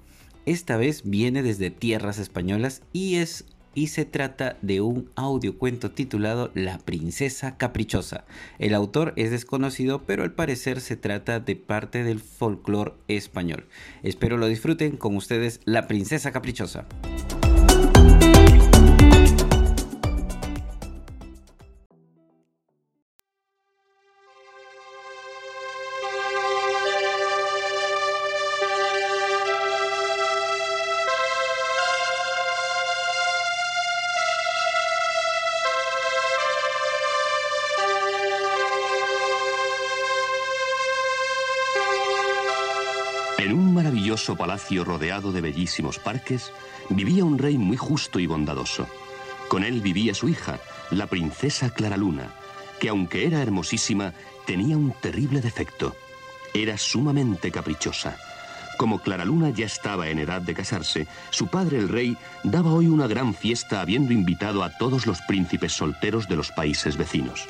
Esta 0.46 0.76
vez 0.76 1.02
viene 1.04 1.42
desde 1.42 1.70
tierras 1.70 2.18
españolas 2.18 2.82
y 2.92 3.16
es 3.16 3.44
y 3.74 3.88
se 3.88 4.04
trata 4.04 4.56
de 4.62 4.80
un 4.80 5.10
audiocuento 5.14 5.92
titulado 5.92 6.50
La 6.54 6.78
princesa 6.78 7.56
caprichosa. 7.56 8.24
El 8.58 8.74
autor 8.74 9.12
es 9.16 9.30
desconocido, 9.30 10.04
pero 10.06 10.22
al 10.22 10.32
parecer 10.32 10.80
se 10.80 10.96
trata 10.96 11.40
de 11.40 11.56
parte 11.56 12.02
del 12.02 12.20
folclore 12.20 12.94
español. 13.08 13.66
Espero 14.02 14.36
lo 14.36 14.46
disfruten 14.46 14.96
con 14.96 15.16
ustedes 15.16 15.60
La 15.64 15.86
princesa 15.86 16.32
caprichosa. 16.32 16.86
Palacio 44.36 44.84
rodeado 44.84 45.32
de 45.32 45.40
bellísimos 45.40 45.98
parques, 45.98 46.52
vivía 46.88 47.24
un 47.24 47.38
rey 47.38 47.58
muy 47.58 47.76
justo 47.76 48.18
y 48.20 48.26
bondadoso. 48.26 48.86
Con 49.48 49.64
él 49.64 49.80
vivía 49.80 50.14
su 50.14 50.28
hija, 50.28 50.60
la 50.90 51.06
princesa 51.06 51.70
Claraluna, 51.70 52.34
que 52.78 52.88
aunque 52.88 53.26
era 53.26 53.42
hermosísima, 53.42 54.12
tenía 54.46 54.76
un 54.76 54.92
terrible 54.92 55.40
defecto. 55.40 55.96
Era 56.54 56.78
sumamente 56.78 57.50
caprichosa. 57.50 58.16
Como 58.76 59.00
Claraluna 59.00 59.50
ya 59.50 59.66
estaba 59.66 60.08
en 60.08 60.18
edad 60.18 60.40
de 60.40 60.54
casarse, 60.54 61.06
su 61.30 61.48
padre 61.48 61.78
el 61.78 61.88
rey 61.88 62.16
daba 62.42 62.72
hoy 62.72 62.86
una 62.86 63.06
gran 63.06 63.34
fiesta 63.34 63.80
habiendo 63.80 64.12
invitado 64.12 64.64
a 64.64 64.76
todos 64.78 65.06
los 65.06 65.20
príncipes 65.22 65.72
solteros 65.72 66.28
de 66.28 66.36
los 66.36 66.50
países 66.50 66.96
vecinos. 66.96 67.46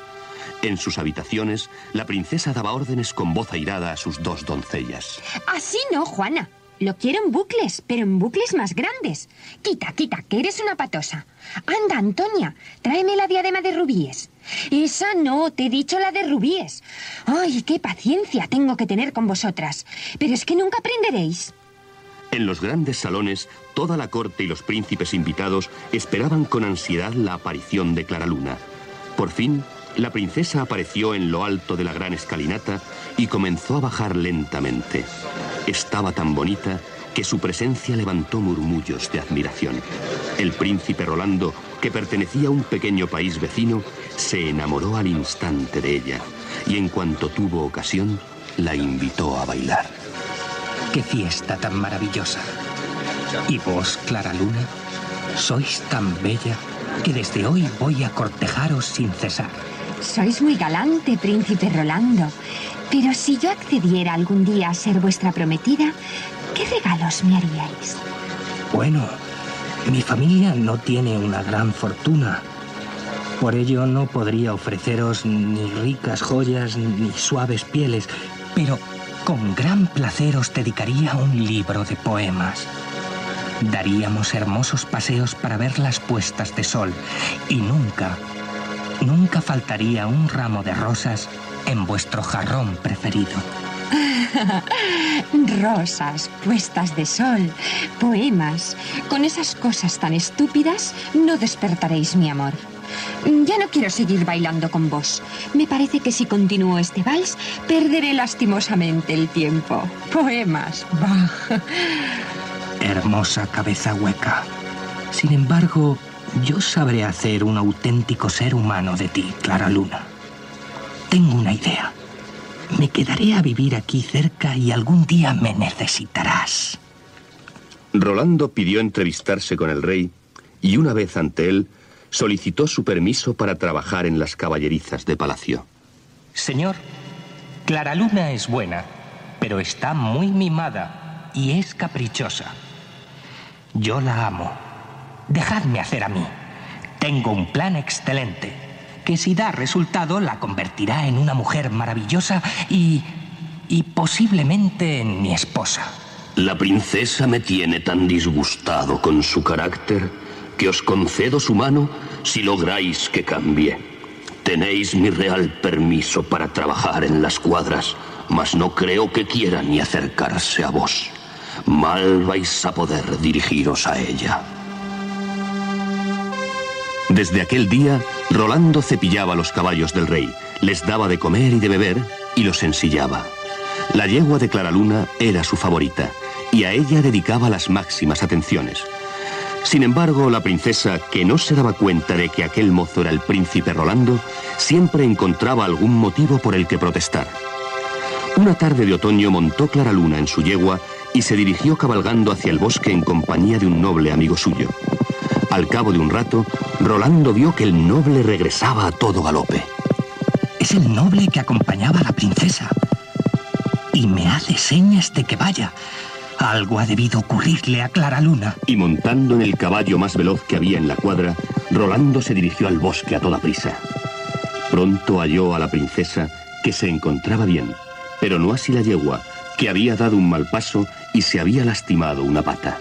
En 0.62 0.77
sus 0.77 0.99
habitaciones, 0.99 1.71
la 1.93 2.05
princesa 2.05 2.53
daba 2.53 2.73
órdenes 2.73 3.15
con 3.15 3.33
voz 3.33 3.53
airada 3.53 3.93
a 3.93 3.97
sus 3.97 4.23
dos 4.23 4.45
doncellas. 4.45 5.21
Así 5.47 5.79
no, 5.93 6.05
Juana. 6.05 6.50
Lo 6.81 6.97
quiero 6.97 7.23
en 7.23 7.31
bucles, 7.31 7.83
pero 7.87 8.03
en 8.03 8.19
bucles 8.19 8.55
más 8.55 8.75
grandes. 8.75 9.29
Quita, 9.61 9.93
quita, 9.93 10.23
que 10.23 10.41
eres 10.41 10.61
una 10.61 10.77
patosa. 10.77 11.27
Anda, 11.67 11.99
Antonia, 11.99 12.55
tráeme 12.81 13.17
la 13.17 13.27
diadema 13.27 13.61
de 13.61 13.77
rubíes. 13.77 14.31
Esa 14.71 15.13
no, 15.13 15.53
te 15.53 15.67
he 15.67 15.71
dicho 15.71 15.99
la 15.99 16.11
de 16.11 16.27
rubíes. 16.27 16.83
Ay, 17.27 17.63
qué 17.65 17.81
paciencia 17.81 18.47
tengo 18.49 18.79
que 18.79 18.87
tener 18.87 19.13
con 19.13 19.27
vosotras. 19.27 19.85
Pero 20.19 20.33
es 20.33 20.47
que 20.47 20.57
nunca 20.57 20.79
aprenderéis. 20.79 21.53
En 22.31 22.47
los 22.47 22.63
grandes 22.63 22.97
salones, 22.97 23.51
toda 23.75 23.99
la 23.99 24.09
corte 24.09 24.45
y 24.45 24.47
los 24.47 24.63
príncipes 24.63 25.13
invitados 25.13 25.69
esperaban 25.93 26.47
con 26.47 26.65
ansiedad 26.65 27.13
la 27.13 27.35
aparición 27.35 27.95
de 27.95 28.07
Claraluna. 28.07 28.57
Por 29.19 29.31
fin, 29.31 29.62
la 29.96 30.11
princesa 30.11 30.62
apareció 30.62 31.14
en 31.14 31.31
lo 31.31 31.44
alto 31.44 31.76
de 31.76 31.85
la 31.85 31.92
gran 31.92 32.12
escalinata 32.12 32.81
y 33.16 33.26
comenzó 33.26 33.76
a 33.76 33.81
bajar 33.81 34.16
lentamente. 34.16 35.05
Estaba 35.66 36.12
tan 36.12 36.35
bonita 36.35 36.81
que 37.14 37.24
su 37.24 37.38
presencia 37.38 37.96
levantó 37.96 38.40
murmullos 38.40 39.11
de 39.12 39.20
admiración. 39.20 39.81
El 40.38 40.53
príncipe 40.53 41.05
Rolando, 41.05 41.53
que 41.81 41.90
pertenecía 41.90 42.48
a 42.48 42.53
un 42.53 42.62
pequeño 42.62 43.07
país 43.07 43.40
vecino, 43.40 43.83
se 44.16 44.48
enamoró 44.48 44.96
al 44.96 45.07
instante 45.07 45.81
de 45.81 45.96
ella 45.96 46.20
y 46.66 46.76
en 46.76 46.88
cuanto 46.88 47.29
tuvo 47.29 47.64
ocasión, 47.64 48.20
la 48.57 48.74
invitó 48.74 49.38
a 49.38 49.44
bailar. 49.44 49.87
¡Qué 50.92 51.03
fiesta 51.03 51.57
tan 51.57 51.76
maravillosa! 51.76 52.40
Y 53.48 53.59
vos, 53.59 53.98
Clara 54.07 54.33
Luna, 54.35 54.66
sois 55.37 55.81
tan 55.88 56.20
bella 56.22 56.57
que 57.05 57.12
desde 57.12 57.46
hoy 57.46 57.68
voy 57.79 58.05
a 58.05 58.11
cortejaros 58.11 58.87
sin 58.87 59.11
cesar. 59.12 59.50
Sois 60.01 60.41
muy 60.41 60.57
galante, 60.57 61.19
príncipe 61.19 61.69
Rolando. 61.69 62.27
Pero 62.91 63.15
si 63.15 63.39
yo 63.39 63.51
accediera 63.51 64.15
algún 64.15 64.45
día 64.45 64.71
a 64.71 64.75
ser 64.75 64.99
vuestra 64.99 65.31
prometida, 65.31 65.93
¿qué 66.55 66.65
regalos 66.65 67.23
me 67.23 67.37
haríais? 67.37 67.97
Bueno, 68.73 69.07
mi 69.91 70.03
familia 70.03 70.55
no 70.55 70.79
tiene 70.79 71.19
una 71.19 71.43
gran 71.43 71.73
fortuna. 71.73 72.43
Por 73.41 73.55
ello 73.55 73.87
no 73.87 74.07
podría 74.07 74.53
ofreceros 74.55 75.25
ni 75.25 75.65
ricas 75.83 76.23
joyas 76.23 76.77
ni 76.77 77.13
suaves 77.13 77.65
pieles, 77.65 78.09
pero 78.55 78.79
con 79.25 79.55
gran 79.55 79.87
placer 79.87 80.37
os 80.37 80.53
dedicaría 80.53 81.15
un 81.15 81.45
libro 81.45 81.85
de 81.85 81.97
poemas. 81.97 82.67
Daríamos 83.61 84.35
hermosos 84.35 84.85
paseos 84.87 85.35
para 85.35 85.57
ver 85.57 85.79
las 85.79 86.01
puestas 86.01 86.57
de 86.57 86.65
sol 86.65 86.93
y 87.49 87.57
nunca, 87.57 88.17
nunca 89.01 89.41
faltaría 89.41 90.07
un 90.07 90.29
ramo 90.29 90.63
de 90.63 90.75
rosas 90.75 91.29
en 91.67 91.87
vuestro 91.87 92.23
jarrón 92.23 92.77
preferido. 92.83 93.41
Rosas, 95.61 96.31
puestas 96.45 96.95
de 96.97 97.07
sol, 97.07 97.51
poemas. 97.99 98.77
Con 99.09 99.25
esas 99.25 99.55
cosas 99.55 99.99
tan 99.99 100.13
estúpidas 100.13 100.95
no 101.15 101.37
despertaréis 101.37 102.17
mi 102.17 102.31
amor. 102.31 102.55
Ya 103.25 103.59
no 103.59 103.69
quiero 103.71 103.91
seguir 103.91 104.25
bailando 104.25 104.71
con 104.71 104.89
vos. 104.91 105.23
Me 105.55 105.67
parece 105.67 106.01
que 106.01 106.13
si 106.13 106.27
continúo 106.27 106.79
este 106.79 107.03
vals, 107.03 107.37
perderé 107.69 108.15
lastimosamente 108.15 109.15
el 109.15 109.29
tiempo. 109.29 109.83
Poemas, 110.13 110.87
bah. 111.01 111.31
Hermosa 112.81 113.47
cabeza 113.47 113.95
hueca. 113.95 114.43
Sin 115.13 115.33
embargo, 115.33 115.99
yo 116.45 116.61
sabré 116.61 117.05
hacer 117.05 117.45
un 117.45 117.57
auténtico 117.57 118.29
ser 118.29 118.55
humano 118.55 118.97
de 118.97 119.09
ti, 119.09 119.33
Clara 119.43 119.69
Luna. 119.69 120.07
Tengo 121.09 121.35
una 121.35 121.53
idea. 121.53 121.93
Me 122.79 122.88
quedaré 122.88 123.35
a 123.35 123.43
vivir 123.43 123.75
aquí 123.75 124.03
cerca 124.03 124.57
y 124.57 124.71
algún 124.71 125.05
día 125.07 125.35
me 125.35 125.53
necesitarás. 125.55 126.79
Rolando 127.93 128.53
pidió 128.53 128.81
entrevistarse 128.81 129.57
con 129.57 129.71
el 129.71 129.83
rey 129.83 130.11
y 130.62 130.77
una 130.77 130.93
vez 130.93 131.16
ante 131.16 131.49
él 131.49 131.66
solicitó 132.11 132.66
su 132.66 132.85
permiso 132.85 133.35
para 133.35 133.57
trabajar 133.57 134.07
en 134.07 134.19
las 134.19 134.37
caballerizas 134.37 135.05
de 135.05 135.16
palacio. 135.16 135.66
Señor, 136.33 136.77
Clara 137.66 137.95
Luna 137.95 138.31
es 138.31 138.49
buena, 138.49 138.85
pero 139.40 139.59
está 139.59 139.95
muy 139.95 140.29
mimada 140.29 141.31
y 141.35 141.59
es 141.59 141.75
caprichosa. 141.75 142.53
Yo 143.75 144.01
la 144.01 144.27
amo. 144.27 144.69
Dejadme 145.31 145.79
hacer 145.79 146.03
a 146.03 146.09
mí. 146.09 146.27
Tengo 146.99 147.31
un 147.31 147.47
plan 147.53 147.77
excelente, 147.77 148.53
que 149.05 149.16
si 149.16 149.35
da 149.35 149.53
resultado 149.53 150.21
la 150.21 150.40
convertirá 150.40 151.07
en 151.07 151.16
una 151.16 151.35
mujer 151.35 151.71
maravillosa 151.71 152.43
y... 152.69 153.03
y 153.69 153.85
posiblemente 153.85 155.01
en 155.01 155.23
mi 155.23 155.33
esposa. 155.33 155.83
La 156.35 156.59
princesa 156.59 157.29
me 157.29 157.38
tiene 157.38 157.79
tan 157.79 158.09
disgustado 158.09 159.01
con 159.01 159.23
su 159.23 159.43
carácter 159.45 160.11
que 160.59 160.69
os 160.69 160.83
concedo 160.83 161.38
su 161.38 161.55
mano 161.55 161.88
si 162.25 162.43
lográis 162.43 163.09
que 163.09 163.25
cambie. 163.25 163.79
Tenéis 164.43 164.97
mi 164.97 165.11
real 165.11 165.53
permiso 165.62 166.25
para 166.25 166.53
trabajar 166.53 167.05
en 167.05 167.23
las 167.23 167.38
cuadras, 167.38 167.95
mas 168.29 168.57
no 168.57 168.75
creo 168.75 169.12
que 169.12 169.27
quiera 169.27 169.62
ni 169.62 169.81
acercarse 169.81 170.64
a 170.64 170.71
vos. 170.71 171.09
Mal 171.66 172.25
vais 172.25 172.64
a 172.66 172.75
poder 172.75 173.19
dirigiros 173.21 173.87
a 173.87 173.99
ella. 173.99 174.60
Desde 177.11 177.40
aquel 177.40 177.68
día, 177.68 178.01
Rolando 178.31 178.83
cepillaba 178.83 179.35
los 179.35 179.51
caballos 179.51 179.92
del 179.92 180.07
rey, 180.07 180.33
les 180.61 180.87
daba 180.87 181.09
de 181.09 181.18
comer 181.18 181.53
y 181.53 181.59
de 181.59 181.68
beber 181.68 181.99
y 182.37 182.44
los 182.44 182.62
ensillaba. 182.62 183.27
La 183.94 184.07
yegua 184.07 184.38
de 184.38 184.49
Claraluna 184.49 185.09
era 185.18 185.42
su 185.42 185.57
favorita 185.57 186.12
y 186.53 186.64
a 186.64 186.73
ella 186.73 187.03
dedicaba 187.03 187.51
las 187.51 187.68
máximas 187.68 188.23
atenciones. 188.23 188.85
Sin 189.64 189.83
embargo, 189.83 190.31
la 190.31 190.40
princesa, 190.40 191.01
que 191.11 191.25
no 191.25 191.37
se 191.37 191.57
daba 191.57 191.73
cuenta 191.73 192.16
de 192.16 192.29
que 192.29 192.44
aquel 192.44 192.70
mozo 192.70 193.01
era 193.01 193.11
el 193.11 193.20
príncipe 193.20 193.73
Rolando, 193.73 194.20
siempre 194.57 195.03
encontraba 195.05 195.64
algún 195.64 195.94
motivo 195.94 196.38
por 196.38 196.55
el 196.55 196.68
que 196.68 196.79
protestar. 196.79 197.27
Una 198.37 198.55
tarde 198.55 198.87
de 198.87 198.94
otoño 198.94 199.33
montó 199.33 199.66
Claraluna 199.66 200.18
en 200.18 200.29
su 200.29 200.42
yegua 200.42 200.79
y 201.12 201.23
se 201.23 201.35
dirigió 201.35 201.77
cabalgando 201.77 202.31
hacia 202.31 202.53
el 202.53 202.59
bosque 202.59 202.92
en 202.92 203.03
compañía 203.03 203.59
de 203.59 203.66
un 203.66 203.83
noble 203.83 204.12
amigo 204.12 204.37
suyo. 204.37 204.68
Al 205.51 205.67
cabo 205.67 205.93
de 205.93 205.99
un 205.99 206.11
rato, 206.11 206.47
Rolando 206.79 207.35
vio 207.35 207.55
que 207.55 207.65
el 207.65 207.87
noble 207.89 208.23
regresaba 208.23 208.87
a 208.87 208.93
todo 208.93 209.23
galope. 209.23 209.63
Es 210.61 210.73
el 210.73 210.95
noble 210.95 211.27
que 211.27 211.41
acompañaba 211.41 212.01
a 212.01 212.05
la 212.05 212.13
princesa. 212.13 212.69
Y 213.93 214.07
me 214.07 214.29
hace 214.29 214.57
señas 214.57 215.13
de 215.13 215.25
que 215.25 215.37
vaya. 215.37 215.73
Algo 216.39 216.79
ha 216.79 216.87
debido 216.87 217.19
ocurrirle 217.19 217.83
a 217.83 217.89
Clara 217.89 218.21
Luna. 218.21 218.55
Y 218.67 218.77
montando 218.77 219.35
en 219.35 219.43
el 219.43 219.57
caballo 219.57 219.99
más 219.99 220.17
veloz 220.17 220.43
que 220.45 220.57
había 220.57 220.79
en 220.79 220.87
la 220.87 220.95
cuadra, 220.95 221.35
Rolando 221.71 222.23
se 222.23 222.33
dirigió 222.33 222.69
al 222.69 222.79
bosque 222.79 223.17
a 223.17 223.21
toda 223.21 223.39
prisa. 223.39 223.77
Pronto 224.71 225.19
halló 225.19 225.55
a 225.55 225.59
la 225.59 225.69
princesa 225.69 226.29
que 226.63 226.73
se 226.73 226.89
encontraba 226.89 227.45
bien, 227.45 227.75
pero 228.21 228.39
no 228.39 228.53
así 228.53 228.73
la 228.73 228.83
yegua, 228.83 229.21
que 229.59 229.69
había 229.69 229.97
dado 229.97 230.17
un 230.17 230.31
mal 230.31 230.47
paso 230.47 230.87
y 231.13 231.23
se 231.23 231.41
había 231.41 231.65
lastimado 231.65 232.23
una 232.23 232.43
pata. 232.43 232.79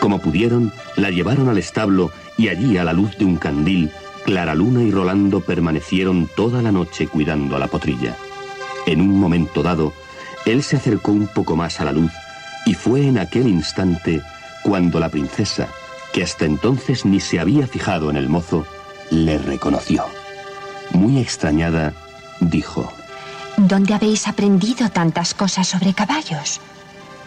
Como 0.00 0.20
pudieron, 0.20 0.72
la 0.96 1.10
llevaron 1.10 1.48
al 1.48 1.58
establo 1.58 2.10
y 2.36 2.48
allí 2.48 2.76
a 2.78 2.84
la 2.84 2.92
luz 2.92 3.16
de 3.18 3.24
un 3.24 3.36
candil, 3.36 3.90
Clara 4.24 4.54
Luna 4.54 4.82
y 4.82 4.90
Rolando 4.90 5.40
permanecieron 5.40 6.28
toda 6.36 6.62
la 6.62 6.72
noche 6.72 7.06
cuidando 7.06 7.56
a 7.56 7.58
la 7.58 7.68
potrilla. 7.68 8.16
En 8.86 9.00
un 9.00 9.18
momento 9.18 9.62
dado, 9.62 9.92
él 10.44 10.62
se 10.62 10.76
acercó 10.76 11.12
un 11.12 11.26
poco 11.26 11.56
más 11.56 11.80
a 11.80 11.84
la 11.84 11.92
luz 11.92 12.12
y 12.66 12.74
fue 12.74 13.06
en 13.06 13.18
aquel 13.18 13.46
instante 13.48 14.22
cuando 14.62 14.98
la 15.00 15.08
princesa, 15.08 15.68
que 16.12 16.22
hasta 16.22 16.44
entonces 16.44 17.04
ni 17.04 17.20
se 17.20 17.40
había 17.40 17.66
fijado 17.66 18.10
en 18.10 18.16
el 18.16 18.28
mozo, 18.28 18.66
le 19.10 19.38
reconoció. 19.38 20.04
Muy 20.90 21.18
extrañada, 21.18 21.94
dijo, 22.40 22.92
¿Dónde 23.56 23.94
habéis 23.94 24.28
aprendido 24.28 24.90
tantas 24.90 25.34
cosas 25.34 25.66
sobre 25.66 25.94
caballos? 25.94 26.60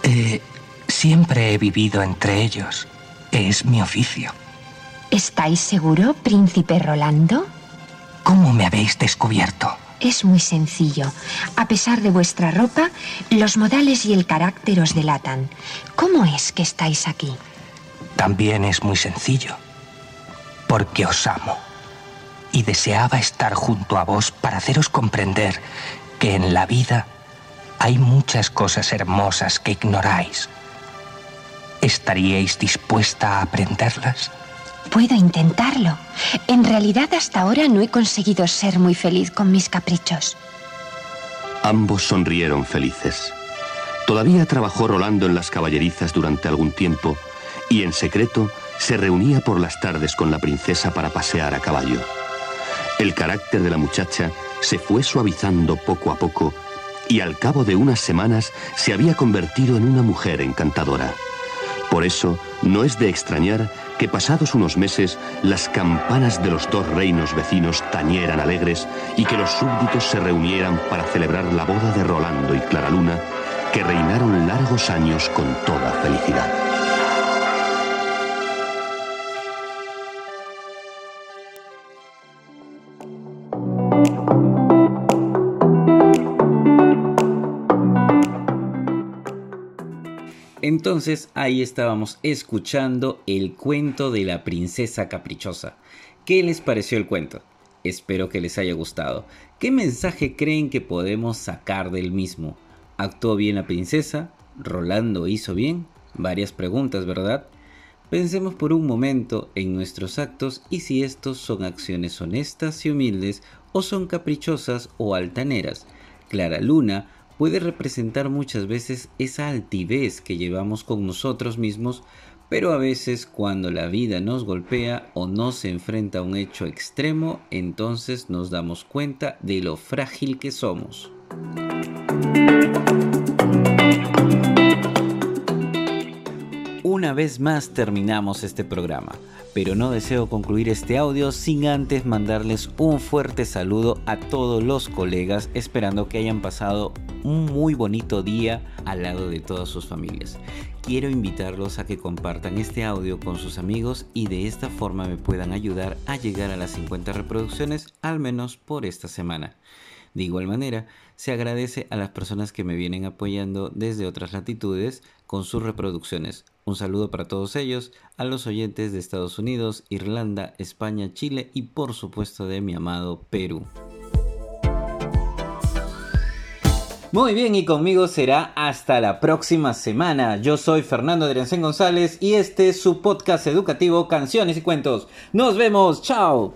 Eh, 0.04 0.42
siempre 0.90 1.54
he 1.54 1.58
vivido 1.58 2.04
entre 2.04 2.42
ellos. 2.42 2.88
Es 3.32 3.66
mi 3.66 3.82
oficio. 3.82 4.34
¿Estáis 5.12 5.60
seguro, 5.60 6.14
príncipe 6.14 6.78
Rolando? 6.80 7.48
¿Cómo 8.24 8.54
me 8.54 8.66
habéis 8.66 8.98
descubierto? 8.98 9.76
Es 10.00 10.24
muy 10.24 10.40
sencillo. 10.40 11.12
A 11.56 11.68
pesar 11.68 12.02
de 12.02 12.10
vuestra 12.10 12.52
ropa, 12.52 12.90
los 13.30 13.58
modales 13.58 14.06
y 14.06 14.14
el 14.14 14.26
carácter 14.26 14.80
os 14.80 14.94
delatan. 14.94 15.50
¿Cómo 15.96 16.26
es 16.26 16.52
que 16.52 16.64
estáis 16.64 17.08
aquí? 17.08 17.36
También 18.16 18.66
es 18.66 18.84
muy 18.84 18.96
sencillo. 18.96 19.56
Porque 20.68 21.06
os 21.06 21.28
amo. 21.28 21.58
Y 22.52 22.64
deseaba 22.64 23.20
estar 23.20 23.54
junto 23.54 23.98
a 23.98 24.04
vos 24.04 24.32
para 24.32 24.58
haceros 24.58 24.90
comprender 24.90 25.62
que 26.20 26.36
en 26.36 26.54
la 26.54 26.66
vida 26.66 27.08
hay 27.80 27.98
muchas 27.98 28.50
cosas 28.50 28.92
hermosas 28.94 29.60
que 29.60 29.72
ignoráis. 29.72 30.50
¿Estaríais 31.90 32.60
dispuesta 32.60 33.40
a 33.40 33.42
aprenderlas? 33.42 34.30
Puedo 34.92 35.16
intentarlo. 35.16 35.98
En 36.46 36.64
realidad 36.64 37.12
hasta 37.16 37.42
ahora 37.42 37.68
no 37.68 37.82
he 37.82 37.88
conseguido 37.88 38.46
ser 38.46 38.78
muy 38.78 38.94
feliz 38.94 39.32
con 39.32 39.52
mis 39.52 39.70
caprichos. 39.70 40.38
Ambos 41.64 42.04
sonrieron 42.04 42.64
felices. 42.64 43.34
Todavía 44.06 44.46
trabajó 44.46 44.88
Rolando 44.88 45.26
en 45.26 45.34
las 45.34 45.50
caballerizas 45.50 46.14
durante 46.14 46.48
algún 46.48 46.72
tiempo 46.72 47.18
y 47.72 47.82
en 47.82 47.92
secreto 47.92 48.52
se 48.78 48.96
reunía 48.96 49.42
por 49.42 49.60
las 49.60 49.80
tardes 49.80 50.16
con 50.16 50.30
la 50.30 50.38
princesa 50.38 50.94
para 50.94 51.10
pasear 51.10 51.56
a 51.56 51.60
caballo. 51.60 52.02
El 53.00 53.16
carácter 53.16 53.64
de 53.64 53.70
la 53.72 53.78
muchacha 53.78 54.30
se 54.62 54.78
fue 54.78 55.02
suavizando 55.02 55.76
poco 55.76 56.12
a 56.12 56.20
poco 56.20 56.54
y 57.08 57.22
al 57.22 57.40
cabo 57.40 57.64
de 57.64 57.76
unas 57.76 58.00
semanas 58.00 58.54
se 58.76 58.94
había 58.94 59.16
convertido 59.16 59.76
en 59.76 59.90
una 59.90 60.04
mujer 60.04 60.40
encantadora. 60.42 61.16
Por 61.90 62.06
eso, 62.06 62.38
no 62.62 62.84
es 62.84 63.00
de 63.00 63.10
extrañar 63.10 63.70
que 63.98 64.08
pasados 64.08 64.54
unos 64.54 64.78
meses 64.78 65.18
las 65.44 65.68
campanas 65.70 66.42
de 66.42 66.52
los 66.52 66.70
dos 66.70 66.88
reinos 66.88 67.36
vecinos 67.36 67.84
tañeran 67.92 68.40
alegres 68.40 68.88
y 69.18 69.26
que 69.26 69.38
los 69.38 69.50
súbditos 69.50 70.04
se 70.04 70.20
reunieran 70.20 70.80
para 70.90 71.04
celebrar 71.04 71.46
la 71.46 71.66
boda 71.66 71.92
de 71.92 72.04
Rolando 72.04 72.54
y 72.56 72.60
Clara 72.60 72.90
Luna, 72.90 73.20
que 73.74 73.84
reinaron 73.84 74.48
largos 74.48 74.90
años 74.90 75.30
con 75.30 75.46
toda 75.66 75.92
felicidad. 76.04 76.69
Entonces 90.90 91.30
ahí 91.36 91.62
estábamos 91.62 92.18
escuchando 92.24 93.22
el 93.28 93.54
cuento 93.54 94.10
de 94.10 94.24
la 94.24 94.44
princesa 94.44 95.08
caprichosa. 95.08 95.78
¿Qué 96.26 96.42
les 96.42 96.62
pareció 96.62 96.98
el 96.98 97.06
cuento? 97.06 97.44
Espero 97.84 98.28
que 98.28 98.42
les 98.42 98.58
haya 98.58 98.74
gustado. 98.74 99.28
¿Qué 99.60 99.70
mensaje 99.70 100.36
creen 100.36 100.72
que 100.72 100.82
podemos 100.82 101.38
sacar 101.38 101.92
del 101.92 102.12
mismo? 102.12 102.58
¿Actuó 102.98 103.36
bien 103.36 103.58
la 103.58 103.68
princesa? 103.68 104.34
¿Rolando 104.58 105.28
hizo 105.28 105.54
bien? 105.54 105.86
Varias 106.16 106.54
preguntas, 106.54 107.06
¿verdad? 107.06 107.46
Pensemos 108.10 108.56
por 108.56 108.74
un 108.74 108.88
momento 108.88 109.52
en 109.54 109.76
nuestros 109.76 110.18
actos 110.18 110.64
y 110.72 110.80
si 110.80 111.04
estos 111.04 111.38
son 111.38 111.66
acciones 111.66 112.20
honestas 112.20 112.84
y 112.84 112.90
humildes 112.90 113.44
o 113.74 113.84
son 113.84 114.08
caprichosas 114.08 114.90
o 114.98 115.14
altaneras. 115.14 115.86
Clara 116.30 116.60
Luna 116.62 117.12
puede 117.40 117.62
representar 117.62 118.28
muchas 118.28 118.68
veces 118.68 119.08
esa 119.18 119.48
altivez 119.48 120.20
que 120.20 120.36
llevamos 120.36 120.84
con 120.84 121.08
nosotros 121.08 121.58
mismos, 121.58 122.04
pero 122.50 122.74
a 122.74 122.78
veces 122.78 123.26
cuando 123.26 123.72
la 123.72 123.88
vida 123.88 124.20
nos 124.20 124.44
golpea 124.44 125.10
o 125.14 125.26
nos 125.26 125.64
enfrenta 125.64 126.20
a 126.20 126.22
un 126.22 126.36
hecho 126.36 126.66
extremo, 126.66 127.40
entonces 127.50 128.30
nos 128.30 128.50
damos 128.50 128.84
cuenta 128.84 129.38
de 129.42 129.62
lo 129.62 129.78
frágil 129.78 130.38
que 130.38 130.52
somos. 130.52 131.14
Una 137.10 137.16
vez 137.16 137.40
más 137.40 137.70
terminamos 137.70 138.44
este 138.44 138.64
programa, 138.64 139.14
pero 139.56 139.74
no 139.74 139.90
deseo 139.90 140.30
concluir 140.30 140.70
este 140.70 141.00
audio 141.00 141.32
sin 141.32 141.66
antes 141.66 142.06
mandarles 142.06 142.70
un 142.78 143.00
fuerte 143.00 143.46
saludo 143.46 144.00
a 144.06 144.20
todos 144.20 144.64
los 144.64 144.90
colegas, 144.90 145.50
esperando 145.56 146.08
que 146.08 146.20
hayan 146.20 146.40
pasado 146.40 146.94
un 147.24 147.46
muy 147.46 147.74
bonito 147.74 148.22
día 148.22 148.62
al 148.86 149.02
lado 149.02 149.28
de 149.28 149.40
todas 149.40 149.70
sus 149.70 149.88
familias. 149.88 150.38
Quiero 150.84 151.10
invitarlos 151.10 151.80
a 151.80 151.88
que 151.88 151.98
compartan 151.98 152.60
este 152.60 152.86
audio 152.86 153.20
con 153.20 153.40
sus 153.40 153.58
amigos 153.58 154.06
y 154.14 154.28
de 154.28 154.46
esta 154.46 154.70
forma 154.70 155.08
me 155.08 155.18
puedan 155.18 155.52
ayudar 155.52 155.98
a 156.06 156.16
llegar 156.16 156.52
a 156.52 156.58
las 156.58 156.70
50 156.74 157.12
reproducciones 157.12 157.88
al 158.04 158.20
menos 158.20 158.56
por 158.56 158.86
esta 158.86 159.08
semana. 159.08 159.56
De 160.14 160.24
igual 160.24 160.48
manera, 160.48 160.88
se 161.16 161.32
agradece 161.32 161.88
a 161.90 161.98
las 161.98 162.10
personas 162.10 162.52
que 162.52 162.64
me 162.64 162.76
vienen 162.76 163.06
apoyando 163.06 163.70
desde 163.74 164.06
otras 164.06 164.34
latitudes 164.34 165.04
con 165.28 165.44
sus 165.44 165.62
reproducciones. 165.62 166.46
Un 166.66 166.76
saludo 166.76 167.12
para 167.12 167.28
todos 167.28 167.56
ellos, 167.56 167.92
a 168.18 168.26
los 168.26 168.48
oyentes 168.48 168.92
de 168.92 169.00
Estados 169.00 169.40
Unidos, 169.40 169.84
Irlanda, 169.90 170.54
España, 170.58 171.14
Chile 171.14 171.52
y 171.54 171.64
por 171.64 171.94
supuesto 171.94 172.48
de 172.48 172.62
mi 172.62 172.74
amado 172.74 173.26
Perú. 173.30 173.66
Muy 177.12 177.34
bien, 177.34 177.56
y 177.56 177.66
conmigo 177.66 178.08
será 178.08 178.54
hasta 178.56 179.02
la 179.02 179.20
próxima 179.20 179.74
semana. 179.74 180.38
Yo 180.38 180.58
soy 180.58 180.84
Fernando 180.84 181.26
Adriancén 181.26 181.62
González 181.62 182.18
y 182.22 182.34
este 182.34 182.70
es 182.70 182.82
su 182.82 183.02
podcast 183.02 183.48
educativo 183.48 184.08
Canciones 184.08 184.58
y 184.58 184.62
Cuentos. 184.62 185.08
Nos 185.34 185.58
vemos, 185.58 186.04
chao. 186.04 186.54